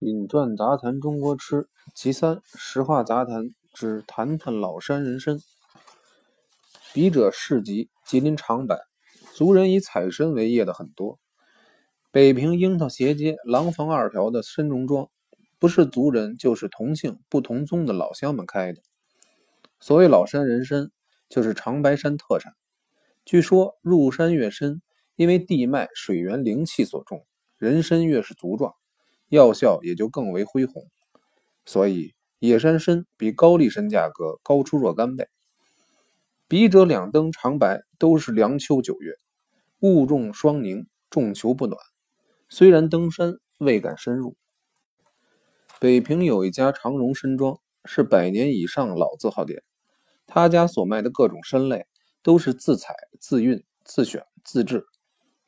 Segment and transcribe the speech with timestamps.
[0.00, 5.38] 饮馔杂谈中国吃，其三实话杂谈之谈谈老山人参。
[6.92, 8.78] 笔者市集吉林长柏，
[9.32, 11.18] 族人以采参为业的很多。
[12.10, 15.08] 北平樱桃斜街廊坊二条的参荣庄，
[15.58, 18.82] 不是族人就是同姓不同宗的老乡们开的。
[19.80, 20.90] 所谓老山人参，
[21.30, 22.52] 就是长白山特产。
[23.24, 24.82] 据说入山越深，
[25.14, 27.26] 因为地脉水源灵气所重，
[27.56, 28.74] 人参越是足壮。
[29.28, 30.86] 药效也就更为恢宏，
[31.64, 35.28] 所以野山参比高丽参价格高出若干倍。
[36.48, 39.14] 笔者两登长白都是凉秋九月，
[39.80, 41.76] 雾重霜凝，重秋不暖。
[42.48, 44.36] 虽然登山未敢深入。
[45.80, 49.64] 北平有一家长荣参庄，是百年以上老字号店。
[50.28, 51.86] 他家所卖的各种参类
[52.22, 54.84] 都是自采、自运、自选、自制，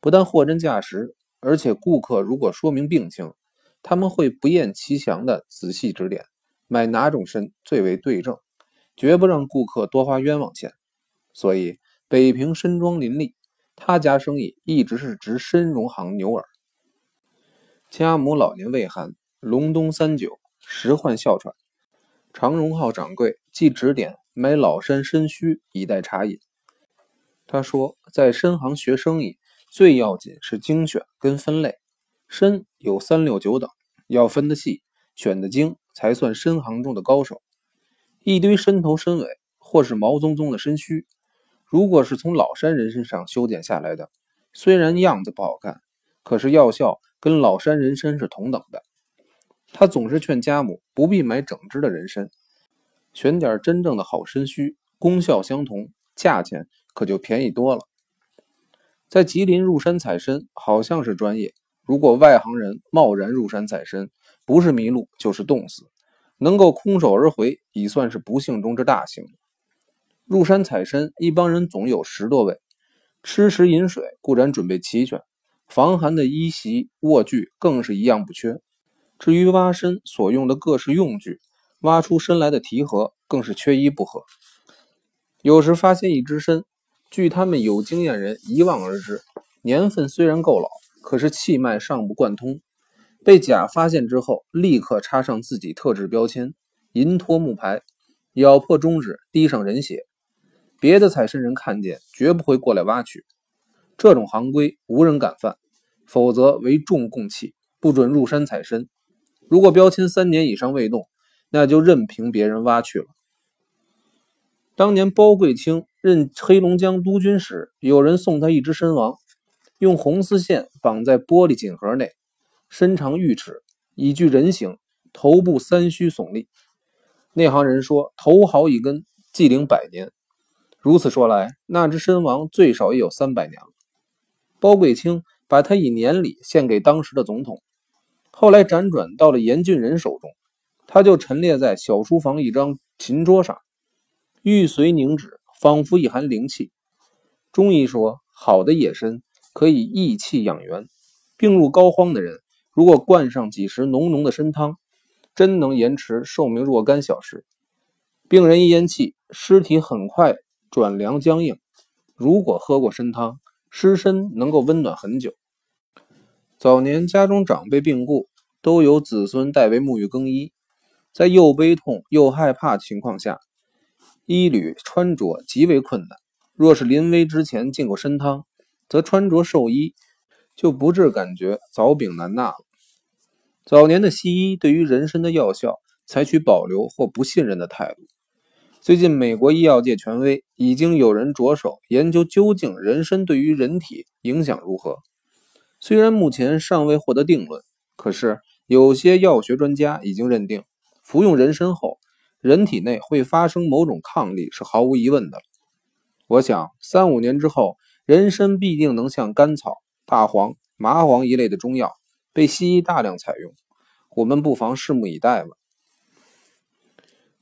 [0.00, 3.33] 不但货真价实，而且顾客如果说明病情。
[3.88, 6.27] 他们会不厌其详地仔细指点，
[6.66, 8.36] 买哪种参最为对症，
[8.95, 10.75] 绝不让顾客多花冤枉钱。
[11.33, 13.34] 所以北平参庄林立，
[13.77, 16.45] 他家生意一直是值参荣行牛耳。
[17.91, 21.55] 家母老年胃寒，隆冬三九，时患哮喘。
[22.34, 26.39] 常荣号掌柜即指点买老山参须以待茶饮。
[27.47, 29.39] 他说，在参行学生意，
[29.70, 31.77] 最要紧是精选跟分类。
[32.28, 33.70] 参有三六九等，
[34.09, 34.83] 要分得细，
[35.14, 37.41] 选得精，才算深行中的高手。
[38.25, 39.27] 一堆参头参尾，
[39.59, 41.06] 或是毛宗宗的身须，
[41.64, 44.11] 如果是从老山人身上修剪下来的，
[44.53, 45.81] 虽然样子不好看，
[46.23, 48.83] 可是药效跟老山人参是同等的。
[49.73, 52.31] 他总是劝家母不必买整只的人参，
[53.12, 57.83] 选点真正的好参须，功效相同，价钱可就便宜多了。
[59.09, 61.55] 在吉林入山采参，好像是专业。
[61.89, 64.11] 如果外行人贸然入山采参，
[64.44, 65.86] 不是迷路就是冻死，
[66.36, 69.25] 能够空手而回，已算是不幸中之大幸。
[70.27, 72.61] 入山采参，一帮人总有十多位，
[73.23, 75.23] 吃食饮水固然准备齐全，
[75.67, 78.61] 防寒的衣席卧具更是一样不缺。
[79.18, 81.41] 至于挖参所用的各式用具，
[81.80, 84.20] 挖出参来的提盒更是缺一不可。
[85.41, 86.64] 有时发现一只参，
[87.11, 89.23] 据他们有经验人一望而知，
[89.62, 90.68] 年份虽然够老。
[91.08, 92.61] 可是气脉尚不贯通，
[93.24, 96.52] 被甲发现之后，立刻插上自己特制标签，
[96.92, 97.80] 银托木牌，
[98.35, 100.05] 咬破中指，滴上人血。
[100.79, 103.24] 别的采参人看见，绝不会过来挖取。
[103.97, 105.57] 这种行规无人敢犯，
[106.07, 108.85] 否则为重供器，不准入山采参。
[109.48, 111.08] 如果标签三年以上未动，
[111.48, 113.07] 那就任凭别人挖去了。
[114.77, 119.14] 当年包贵清任黑龙江督军时，有人送他一只参王。
[119.78, 122.11] 用红丝线绑在玻璃锦盒内，
[122.68, 123.62] 身长玉尺，
[123.94, 124.77] 已具人形，
[125.12, 126.48] 头部三须耸立。
[127.33, 130.11] 内行人说，头毫一根，纪龄百年。
[130.81, 133.69] 如此说来，那只身王最少也有三百年了。
[134.58, 137.62] 包贵清把他以年礼献给当时的总统，
[138.32, 140.31] 后来辗转到了严峻人手中，
[140.88, 143.56] 他就陈列在小书房一张琴桌上，
[144.43, 146.72] 玉髓凝脂，仿佛一含灵气。
[147.52, 149.22] 中医说，好的野参。
[149.58, 150.88] 可以益气养元，
[151.37, 152.38] 病入膏肓的人，
[152.70, 154.76] 如果灌上几时浓浓的参汤，
[155.35, 157.44] 真能延迟寿命若干小时。
[158.29, 160.37] 病人一咽气，尸体很快
[160.70, 161.58] 转凉僵硬。
[162.14, 165.35] 如果喝过参汤，尸身能够温暖很久。
[166.56, 168.29] 早年家中长辈病故，
[168.62, 170.52] 都由子孙代为沐浴更衣，
[171.12, 173.41] 在又悲痛又害怕情况下，
[174.25, 176.11] 衣履穿着极为困难。
[176.55, 178.44] 若是临危之前进过参汤，
[178.88, 179.94] 则穿着寿衣，
[180.56, 182.56] 就不致感觉早柄难纳了。
[183.64, 185.76] 早年的西医对于人参的药效
[186.06, 188.02] 采取保留或不信任的态度。
[188.81, 195.00] 最近，美国医药界权威已经有人着手研究究竟人参对于人体影响如何。
[195.81, 197.62] 虽然目前尚未获得定论，
[197.94, 200.64] 可是有些药学专家已经认定，
[201.02, 201.99] 服用人参后，
[202.41, 205.38] 人体内会发生某种抗力是毫无疑问的。
[206.26, 207.76] 我想，三五年之后。
[208.08, 211.99] 人参必定能像甘草、大黄、麻黄一类的中药
[212.32, 213.52] 被西医大量采用，
[214.16, 215.50] 我们不妨拭目以待吧。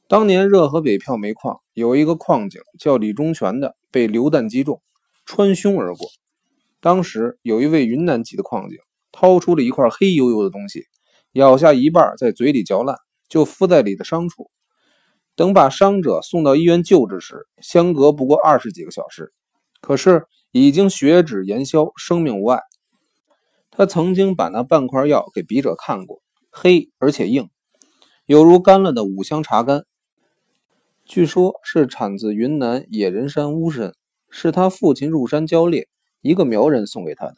[0.09, 4.83] 当年热河北票煤矿有一个矿井叫李忠全的，被榴弹击中，
[5.25, 6.09] 穿胸而过。
[6.81, 8.77] 当时有一位云南籍的矿井
[9.13, 10.87] 掏出了一块黑油油的东西，
[11.31, 12.97] 咬下一半，在嘴里嚼烂，
[13.29, 14.51] 就敷在里的伤处。
[15.37, 19.33] 等把伤者送到医院救治时，相隔不过二十几个小时，
[19.81, 20.27] 可是。
[20.65, 22.61] 已经血脂炎消，生命无碍。
[23.71, 27.51] 他曾经把那半块药给笔者看过，黑而且硬，
[28.25, 29.85] 有如干了的五香茶干。
[31.05, 33.93] 据说，是产自云南野人山乌参，
[34.31, 35.89] 是他父亲入山交猎，
[36.23, 37.37] 一个苗人送给他的。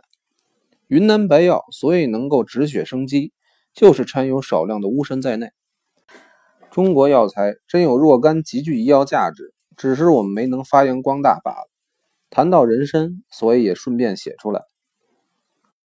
[0.87, 3.33] 云南白药所以能够止血生肌，
[3.75, 5.51] 就是掺有少量的乌参在内。
[6.71, 11.68] 中国药材真有若干极具医药价值，只是我们没能发扬光大罢了。
[12.31, 14.63] 谈到人参，所以也顺便写出来。